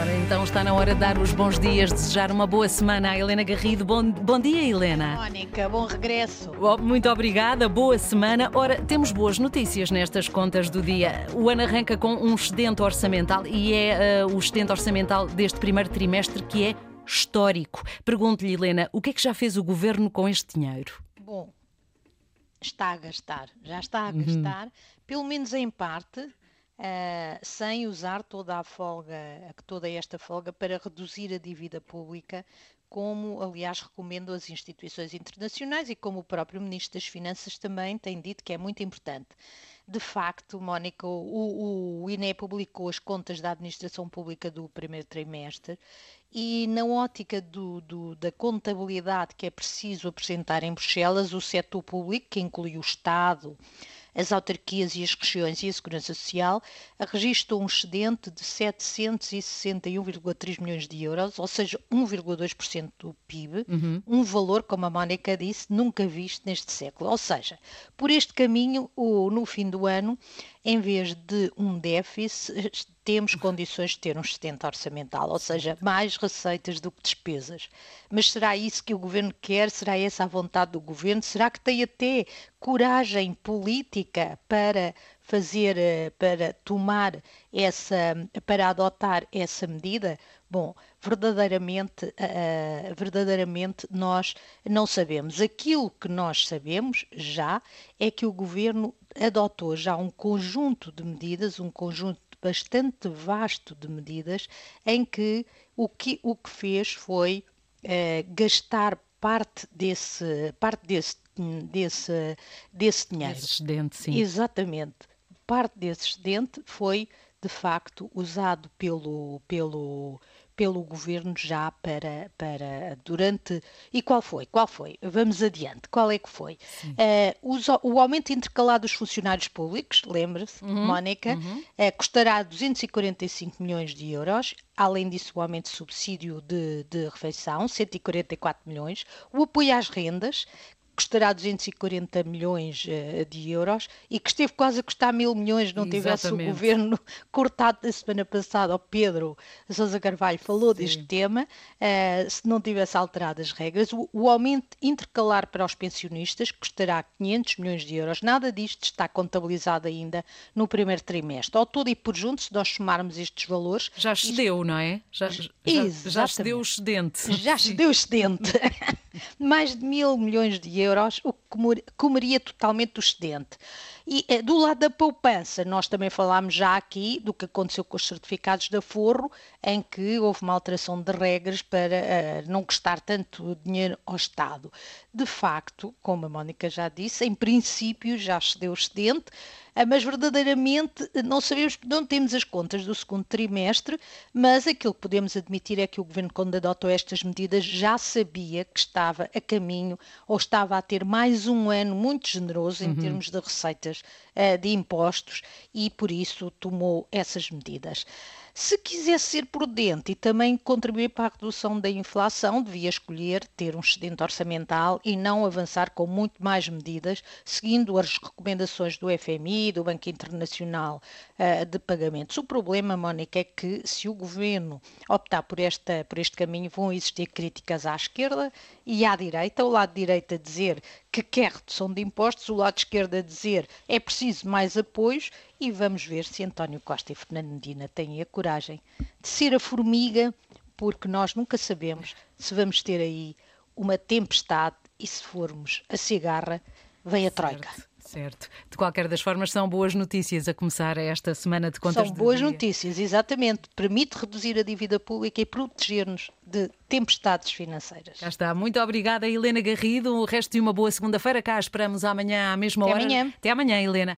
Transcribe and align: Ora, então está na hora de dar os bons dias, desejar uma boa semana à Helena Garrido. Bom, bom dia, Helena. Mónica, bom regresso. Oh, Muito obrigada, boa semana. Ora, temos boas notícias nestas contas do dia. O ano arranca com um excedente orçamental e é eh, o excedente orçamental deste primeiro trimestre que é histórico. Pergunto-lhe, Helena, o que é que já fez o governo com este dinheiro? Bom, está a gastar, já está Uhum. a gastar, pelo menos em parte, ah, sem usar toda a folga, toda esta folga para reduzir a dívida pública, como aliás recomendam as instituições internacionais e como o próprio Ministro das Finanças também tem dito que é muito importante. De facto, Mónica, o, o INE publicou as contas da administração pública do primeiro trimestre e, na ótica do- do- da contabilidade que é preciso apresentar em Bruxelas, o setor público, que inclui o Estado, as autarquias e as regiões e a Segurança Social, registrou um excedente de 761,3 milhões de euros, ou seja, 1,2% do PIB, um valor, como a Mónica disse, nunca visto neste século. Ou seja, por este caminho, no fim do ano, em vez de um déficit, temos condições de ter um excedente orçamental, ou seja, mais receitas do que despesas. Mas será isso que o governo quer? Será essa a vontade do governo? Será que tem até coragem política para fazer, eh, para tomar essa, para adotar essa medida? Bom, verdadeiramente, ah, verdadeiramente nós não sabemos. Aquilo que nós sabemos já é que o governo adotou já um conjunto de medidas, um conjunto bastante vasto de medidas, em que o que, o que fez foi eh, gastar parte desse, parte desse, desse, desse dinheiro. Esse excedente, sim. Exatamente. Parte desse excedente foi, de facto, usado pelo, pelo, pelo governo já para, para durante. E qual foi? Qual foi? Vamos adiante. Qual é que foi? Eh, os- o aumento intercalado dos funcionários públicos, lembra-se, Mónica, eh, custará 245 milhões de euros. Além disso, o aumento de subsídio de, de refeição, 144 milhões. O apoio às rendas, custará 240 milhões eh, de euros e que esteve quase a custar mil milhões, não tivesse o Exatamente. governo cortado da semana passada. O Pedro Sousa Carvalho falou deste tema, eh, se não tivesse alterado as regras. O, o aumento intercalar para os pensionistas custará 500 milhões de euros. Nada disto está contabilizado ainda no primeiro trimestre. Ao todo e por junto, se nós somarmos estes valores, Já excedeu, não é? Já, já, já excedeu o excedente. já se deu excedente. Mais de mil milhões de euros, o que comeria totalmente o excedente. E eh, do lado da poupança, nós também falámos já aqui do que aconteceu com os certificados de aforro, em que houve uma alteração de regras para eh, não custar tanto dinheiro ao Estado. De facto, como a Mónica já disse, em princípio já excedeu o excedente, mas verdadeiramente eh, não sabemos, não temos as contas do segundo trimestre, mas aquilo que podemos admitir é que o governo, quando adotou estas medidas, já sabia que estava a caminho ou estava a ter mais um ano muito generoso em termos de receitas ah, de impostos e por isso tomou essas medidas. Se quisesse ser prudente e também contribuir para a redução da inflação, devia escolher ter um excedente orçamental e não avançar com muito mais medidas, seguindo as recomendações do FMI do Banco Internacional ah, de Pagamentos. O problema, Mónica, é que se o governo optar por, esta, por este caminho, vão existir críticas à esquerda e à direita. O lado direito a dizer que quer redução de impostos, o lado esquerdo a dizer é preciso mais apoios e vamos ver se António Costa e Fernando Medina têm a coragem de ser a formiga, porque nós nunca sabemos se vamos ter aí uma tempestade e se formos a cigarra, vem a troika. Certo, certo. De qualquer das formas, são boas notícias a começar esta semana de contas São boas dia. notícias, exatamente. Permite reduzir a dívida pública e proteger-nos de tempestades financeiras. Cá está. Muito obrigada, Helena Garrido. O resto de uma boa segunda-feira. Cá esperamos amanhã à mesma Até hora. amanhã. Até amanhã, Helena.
Ora, 0.00 0.16
então 0.16 0.42
está 0.44 0.64
na 0.64 0.72
hora 0.72 0.94
de 0.94 1.00
dar 1.00 1.18
os 1.18 1.32
bons 1.32 1.58
dias, 1.58 1.92
desejar 1.92 2.30
uma 2.32 2.46
boa 2.46 2.68
semana 2.68 3.10
à 3.10 3.18
Helena 3.18 3.42
Garrido. 3.42 3.84
Bom, 3.84 4.10
bom 4.10 4.38
dia, 4.40 4.62
Helena. 4.62 5.16
Mónica, 5.16 5.68
bom 5.68 5.84
regresso. 5.84 6.50
Oh, 6.58 6.78
Muito 6.78 7.08
obrigada, 7.10 7.68
boa 7.68 7.98
semana. 7.98 8.50
Ora, 8.54 8.80
temos 8.82 9.12
boas 9.12 9.38
notícias 9.38 9.90
nestas 9.90 10.28
contas 10.28 10.70
do 10.70 10.80
dia. 10.80 11.26
O 11.34 11.50
ano 11.50 11.62
arranca 11.62 11.96
com 11.98 12.14
um 12.14 12.34
excedente 12.34 12.80
orçamental 12.82 13.46
e 13.46 13.74
é 13.74 14.20
eh, 14.20 14.26
o 14.26 14.38
excedente 14.38 14.72
orçamental 14.72 15.26
deste 15.26 15.58
primeiro 15.60 15.90
trimestre 15.90 16.42
que 16.44 16.64
é 16.64 16.74
histórico. 17.06 17.82
Pergunto-lhe, 18.04 18.54
Helena, 18.54 18.88
o 18.92 19.00
que 19.02 19.10
é 19.10 19.12
que 19.12 19.22
já 19.22 19.34
fez 19.34 19.56
o 19.56 19.62
governo 19.64 20.10
com 20.10 20.26
este 20.28 20.58
dinheiro? 20.58 20.92
Bom, 21.20 21.52
está 22.60 22.86
a 22.92 22.96
gastar, 22.96 23.48
já 23.62 23.78
está 23.80 24.02
Uhum. 24.04 24.08
a 24.08 24.12
gastar, 24.12 24.68
pelo 25.06 25.24
menos 25.24 25.52
em 25.52 25.68
parte, 25.68 26.26
ah, 26.82 27.38
sem 27.42 27.86
usar 27.86 28.22
toda 28.22 28.58
a 28.58 28.64
folga, 28.64 29.14
toda 29.66 29.88
esta 29.88 30.18
folga 30.18 30.52
para 30.52 30.78
reduzir 30.82 31.32
a 31.34 31.38
dívida 31.38 31.80
pública, 31.80 32.44
como 32.88 33.40
aliás 33.40 33.80
recomendam 33.80 34.34
as 34.34 34.50
instituições 34.50 35.14
internacionais 35.14 35.88
e 35.90 35.94
como 35.94 36.20
o 36.20 36.24
próprio 36.24 36.60
Ministro 36.60 36.94
das 36.98 37.06
Finanças 37.06 37.56
também 37.58 37.96
tem 37.98 38.20
dito 38.20 38.42
que 38.42 38.52
é 38.52 38.58
muito 38.58 38.82
importante. 38.82 39.28
De 39.86 40.00
facto, 40.00 40.60
Mónica, 40.60 41.06
o, 41.06 42.02
o 42.04 42.10
INE 42.10 42.32
publicou 42.34 42.88
as 42.88 42.98
contas 42.98 43.40
da 43.40 43.50
administração 43.50 44.08
pública 44.08 44.50
do 44.50 44.68
primeiro 44.68 45.06
trimestre 45.06 45.78
e, 46.32 46.66
na 46.68 46.84
ótica 46.84 47.40
do- 47.40 47.80
do- 47.80 48.14
da 48.14 48.30
contabilidade 48.30 49.34
que 49.34 49.46
é 49.46 49.50
preciso 49.50 50.08
apresentar 50.08 50.62
em 50.62 50.72
Bruxelas, 50.72 51.32
o 51.32 51.40
setor 51.40 51.82
público, 51.82 52.28
que 52.30 52.40
inclui 52.40 52.76
o 52.78 52.80
Estado, 52.80 53.58
as 54.14 54.32
autarquias 54.32 54.94
e 54.96 55.02
as 55.02 55.14
regiões 55.14 55.62
e 55.62 55.68
a 55.68 55.72
Segurança 55.72 56.12
Social, 56.14 56.62
registrou 57.12 57.62
um 57.62 57.66
excedente 57.66 58.30
de 58.30 58.42
761,3 58.42 60.60
milhões 60.60 60.88
de 60.88 61.02
euros, 61.02 61.38
ou 61.38 61.46
seja, 61.46 61.78
1,2% 61.92 62.90
do 62.98 63.14
PIB, 63.26 63.66
um 64.06 64.22
valor, 64.22 64.62
como 64.62 64.86
a 64.86 64.90
Mónica 64.90 65.36
disse, 65.36 65.66
nunca 65.70 66.06
visto 66.06 66.46
neste 66.46 66.72
século. 66.72 67.10
Ou 67.10 67.18
seja, 67.18 67.58
por 67.96 68.10
este 68.10 68.32
caminho, 68.32 68.90
no 68.96 69.44
fim 69.46 69.70
do 69.70 69.86
ano, 69.86 70.18
em 70.64 70.78
vez 70.78 71.14
de 71.14 71.50
um 71.56 71.78
déficit, 71.78 72.86
temos 73.02 73.34
condições 73.34 73.92
de 73.92 73.98
ter 73.98 74.16
um 74.18 74.20
excedente 74.20 74.66
orçamental, 74.66 75.30
ou 75.30 75.38
seja, 75.38 75.76
mais 75.80 76.16
receitas 76.16 76.80
do 76.80 76.92
que 76.92 77.02
despesas. 77.02 77.70
Mas 78.10 78.30
será 78.30 78.54
isso 78.56 78.84
que 78.84 78.94
o 78.94 78.98
governo 78.98 79.34
quer? 79.40 79.70
Será 79.70 79.96
essa 79.96 80.24
a 80.24 80.26
vontade 80.26 80.72
do 80.72 80.80
governo? 80.80 81.22
Será 81.22 81.50
que 81.50 81.60
tem 81.60 81.82
até 81.82 82.26
coragem 82.58 83.32
política 83.32 84.38
para 84.46 84.94
fazer, 85.22 85.78
eh, 85.78 86.10
para 86.18 86.52
tomar 86.52 87.22
essa, 87.52 88.28
para 88.44 88.68
adotar 88.68 89.26
essa 89.32 89.66
medida? 89.66 90.18
Bom, 90.50 90.74
verdadeiramente, 91.00 92.12
ah, 92.18 92.92
verdadeiramente 92.94 93.86
nós 93.90 94.34
não 94.68 94.86
sabemos. 94.86 95.40
Aquilo 95.40 95.90
que 95.90 96.08
nós 96.08 96.46
sabemos 96.46 97.06
já 97.12 97.62
é 97.98 98.10
que 98.10 98.26
o 98.26 98.32
governo 98.32 98.94
adotou 99.20 99.76
já 99.76 99.96
um 99.96 100.10
conjunto 100.10 100.90
de 100.90 101.04
medidas, 101.04 101.60
um 101.60 101.70
conjunto 101.70 102.20
bastante 102.42 103.08
vasto 103.08 103.74
de 103.74 103.86
medidas, 103.86 104.48
em 104.84 105.04
que 105.04 105.46
o 105.76 105.88
que, 105.88 106.18
o 106.22 106.34
que 106.34 106.48
fez 106.48 106.92
foi 106.92 107.44
eh, 107.84 108.24
gastar 108.28 108.98
parte 109.20 109.68
desse, 109.70 110.54
parte 110.58 110.86
desse, 110.86 111.16
desse, 111.64 112.36
desse 112.72 113.10
dinheiro. 113.10 113.36
Esse 113.36 113.46
excedente, 113.46 113.96
sim. 113.96 114.18
Exatamente. 114.18 114.96
Parte 115.46 115.78
desse 115.78 116.08
excedente 116.08 116.62
foi, 116.64 117.08
de 117.42 117.48
facto, 117.48 118.10
usado 118.14 118.70
pelo, 118.78 119.40
pelo, 119.46 120.20
pelo 120.60 120.82
governo 120.82 121.32
já 121.38 121.70
para, 121.70 122.30
para 122.36 122.94
durante. 123.02 123.62
E 123.90 124.02
qual 124.02 124.20
foi? 124.20 124.44
Qual 124.44 124.66
foi? 124.66 124.98
Vamos 125.00 125.42
adiante. 125.42 125.88
Qual 125.90 126.10
é 126.10 126.18
que 126.18 126.28
foi? 126.28 126.58
Eh, 126.98 127.34
os- 127.42 127.66
o 127.82 127.98
aumento 127.98 128.30
intercalado 128.30 128.82
dos 128.82 128.92
funcionários 128.92 129.48
públicos, 129.48 130.02
lembra-se, 130.06 130.62
Mónica, 130.62 131.38
eh, 131.78 131.90
custará 131.90 132.42
245 132.42 133.62
milhões 133.62 133.94
de 133.94 134.10
euros. 134.12 134.54
Além 134.76 135.08
disso, 135.08 135.32
o 135.34 135.40
aumento 135.40 135.70
de 135.70 135.76
subsídio 135.76 136.42
de, 136.42 136.84
de 136.90 137.04
refeição, 137.08 137.66
144 137.66 138.62
milhões. 138.68 139.06
O 139.32 139.42
apoio 139.44 139.74
às 139.74 139.88
rendas, 139.88 140.46
custará 141.00 141.32
240 141.32 142.22
milhões 142.24 142.84
eh, 142.86 143.24
de 143.24 143.50
euros 143.50 143.88
e 144.10 144.20
que 144.20 144.28
esteve 144.28 144.52
quase 144.52 144.80
a 144.80 144.82
custar 144.82 145.14
mil 145.14 145.34
milhões, 145.34 145.72
não 145.72 145.88
tivesse 145.88 146.26
o 146.26 146.28
Exatamente. 146.28 146.50
governo 146.50 147.00
cortado 147.32 147.78
da 147.82 147.90
semana 147.90 148.22
passada. 148.22 148.74
O 148.74 148.78
Pedro 148.78 149.34
Sousa 149.70 149.98
Carvalho 149.98 150.38
falou 150.38 150.74
deste 150.74 151.02
tema, 151.04 151.48
eh, 151.80 152.26
se 152.28 152.46
não 152.46 152.60
tivesse 152.60 152.98
alterado 152.98 153.40
as 153.40 153.50
regras. 153.50 153.94
O, 153.94 154.10
o 154.12 154.28
aumento 154.28 154.76
intercalar 154.82 155.46
para 155.46 155.64
os 155.64 155.74
pensionistas 155.74 156.50
custará 156.50 157.02
500 157.02 157.56
milhões 157.56 157.82
de 157.82 157.96
euros. 157.96 158.20
Nada 158.20 158.52
disto 158.52 158.84
está 158.84 159.08
contabilizado 159.08 159.88
ainda 159.88 160.22
no 160.54 160.68
primeiro 160.68 161.02
trimestre. 161.02 161.56
Ao 161.56 161.64
todo 161.64 161.88
e 161.88 161.94
por 161.96 162.14
junto, 162.14 162.42
se 162.42 162.52
nós 162.52 162.68
somarmos 162.68 163.16
estes 163.16 163.48
valores, 163.48 163.90
Já 163.96 164.12
excedeu, 164.12 164.62
não 164.64 164.76
é? 164.76 165.00
Já, 165.10 165.30
já, 165.30 165.44
já 166.04 166.24
excedeu 166.24 166.58
o 166.58 166.62
excedente. 166.62 167.32
já 167.38 167.56
se 167.56 167.72
deu 167.72 167.90
excedente. 167.90 168.52
Mais 169.38 169.74
de 169.74 169.84
mil 169.84 170.16
milhões 170.16 170.60
de 170.60 170.78
euros, 170.80 170.89
o 171.24 171.32
que 171.32 171.84
comeria 171.96 172.40
totalmente 172.40 172.98
o 172.98 173.00
excedente. 173.00 173.58
E 174.06 174.24
eh, 174.28 174.42
do 174.42 174.58
lado 174.58 174.78
da 174.78 174.90
poupança, 174.90 175.64
nós 175.64 175.86
também 175.86 176.10
falámos 176.10 176.54
já 176.54 176.76
aqui 176.76 177.20
do 177.20 177.32
que 177.32 177.44
aconteceu 177.44 177.84
com 177.84 177.96
os 177.96 178.06
certificados 178.06 178.68
de 178.68 178.76
aforro, 178.76 179.30
em 179.62 179.82
que 179.82 180.18
houve 180.18 180.42
uma 180.42 180.52
alteração 180.52 181.00
de 181.00 181.12
regras 181.12 181.62
para 181.62 181.94
eh, 181.94 182.44
não 182.46 182.64
custar 182.64 183.00
tanto 183.00 183.56
dinheiro 183.64 183.98
ao 184.04 184.16
Estado. 184.16 184.72
De 185.12 185.26
facto, 185.26 185.94
como 186.02 186.26
a 186.26 186.28
Mónica 186.28 186.68
já 186.68 186.88
disse, 186.88 187.24
em 187.24 187.34
princípio 187.34 188.18
já 188.18 188.38
excedeu 188.38 188.72
o 188.72 188.74
excedente, 188.74 189.26
mas 189.86 190.02
verdadeiramente 190.02 191.08
eh, 191.14 191.22
não 191.22 191.40
sabemos, 191.40 191.78
não 191.86 192.04
temos 192.04 192.34
as 192.34 192.44
contas 192.44 192.84
do 192.84 192.94
segundo 192.94 193.24
trimestre, 193.24 193.98
mas 194.32 194.66
aquilo 194.66 194.94
que 194.94 195.00
podemos 195.00 195.36
admitir 195.36 195.78
é 195.78 195.86
que 195.86 196.00
o 196.00 196.04
governo, 196.04 196.30
quando 196.32 196.54
adotou 196.54 196.90
estas 196.90 197.22
medidas, 197.22 197.64
já 197.64 197.96
sabia 197.98 198.64
que 198.64 198.80
estava 198.80 199.30
a 199.34 199.40
caminho 199.40 199.98
ou 200.26 200.36
estava 200.36 200.76
a 200.76 200.82
ter 200.82 201.04
mais 201.04 201.46
um 201.46 201.70
ano 201.70 201.94
muito 201.94 202.28
generoso 202.28 202.84
em 202.84 202.94
termos 202.94 203.30
de 203.30 203.38
receitas 203.38 204.02
ah, 204.34 204.56
de 204.56 204.68
impostos 204.70 205.42
e 205.74 205.90
por 205.90 206.10
isso 206.10 206.50
tomou 206.52 207.06
essas 207.10 207.50
medidas. 207.50 208.06
Se 208.52 208.76
quisesse 208.76 209.26
ser 209.26 209.46
prudente 209.46 210.12
e 210.12 210.14
também 210.14 210.56
contribuir 210.56 211.08
para 211.10 211.26
a 211.26 211.28
redução 211.28 211.78
da 211.78 211.88
inflação, 211.88 212.60
devia 212.62 212.88
escolher 212.88 213.46
ter 213.56 213.76
um 213.76 213.80
excedente 213.80 214.22
orçamental 214.22 215.00
e 215.04 215.16
não 215.16 215.46
avançar 215.46 215.90
com 215.90 216.06
muito 216.06 216.42
mais 216.42 216.68
medidas, 216.68 217.22
seguindo 217.44 217.96
as 217.96 218.18
recomendações 218.18 218.98
do 218.98 219.06
FMI 219.16 219.59
do 219.72 219.84
Banco 219.84 220.08
Internacional 220.08 221.02
ah, 221.38 221.64
de 221.64 221.78
Pagamentos. 221.78 222.38
O 222.38 222.44
problema, 222.44 222.96
Mónica, 222.96 223.40
é 223.40 223.44
que 223.44 223.82
se 223.84 224.08
o 224.08 224.14
governo 224.14 224.80
optar 225.08 225.42
por, 225.42 225.60
esta, 225.60 226.04
por 226.08 226.18
este 226.18 226.36
caminho, 226.36 226.70
vão 226.70 226.92
existir 226.92 227.26
críticas 227.26 227.84
à 227.84 227.94
esquerda 227.94 228.50
e 228.86 229.04
à 229.04 229.14
direita. 229.14 229.64
O 229.64 229.68
lado 229.68 229.92
direito 229.92 230.34
a 230.34 230.38
dizer 230.38 230.82
que 231.12 231.22
quer 231.22 231.52
redução 231.52 231.92
de 231.92 232.00
impostos, 232.00 232.48
o 232.48 232.54
lado 232.54 232.78
esquerdo 232.78 233.14
a 233.14 233.20
dizer 233.20 233.68
é 233.86 234.00
preciso 234.00 234.48
mais 234.48 234.76
apoios 234.76 235.30
e 235.60 235.70
vamos 235.70 236.04
ver 236.04 236.24
se 236.24 236.42
António 236.42 236.80
Costa 236.80 237.12
e 237.12 237.14
Fernando 237.14 237.48
Medina 237.48 237.88
têm 237.88 238.22
a 238.22 238.26
coragem 238.26 238.80
de 239.20 239.28
ser 239.28 239.54
a 239.54 239.60
formiga, 239.60 240.34
porque 240.76 241.06
nós 241.06 241.34
nunca 241.34 241.58
sabemos 241.58 242.14
se 242.38 242.54
vamos 242.54 242.82
ter 242.82 243.00
aí 243.00 243.36
uma 243.76 243.98
tempestade 243.98 244.76
e 244.98 245.06
se 245.06 245.22
formos 245.22 245.82
a 245.88 245.96
cigarra, 245.96 246.62
vem 247.04 247.26
a 247.26 247.30
troika. 247.30 247.68
Certo, 247.70 247.89
certo. 248.10 248.48
De 248.70 248.76
qualquer 248.76 249.06
das 249.08 249.20
formas, 249.20 249.50
são 249.52 249.68
boas 249.68 249.94
notícias 249.94 250.48
a 250.48 250.54
começar 250.54 250.98
esta 250.98 251.34
semana 251.34 251.70
de 251.70 251.78
contas 251.78 252.08
São 252.08 252.16
boas 252.16 252.38
dia. 252.38 252.50
notícias, 252.50 252.98
exatamente. 252.98 253.62
Permite 253.76 254.16
reduzir 254.18 254.58
a 254.58 254.62
dívida 254.62 254.98
pública 254.98 255.40
e 255.40 255.46
proteger-nos 255.46 256.30
de 256.44 256.68
tempestades 256.88 257.52
financeiras. 257.52 258.18
Cá 258.18 258.28
está. 258.28 258.54
Muito 258.54 258.80
obrigada, 258.80 259.28
Helena 259.28 259.60
Garrido. 259.60 260.16
O 260.16 260.24
resto 260.24 260.50
de 260.52 260.60
uma 260.60 260.72
boa 260.72 260.90
segunda-feira. 260.90 261.40
Cá 261.40 261.58
esperamos 261.60 262.04
amanhã 262.04 262.52
à 262.52 262.56
mesma 262.56 262.84
Até 262.84 262.94
hora. 262.94 263.02
amanhã. 263.04 263.32
Até 263.36 263.50
amanhã, 263.50 263.80
Helena. 263.80 264.08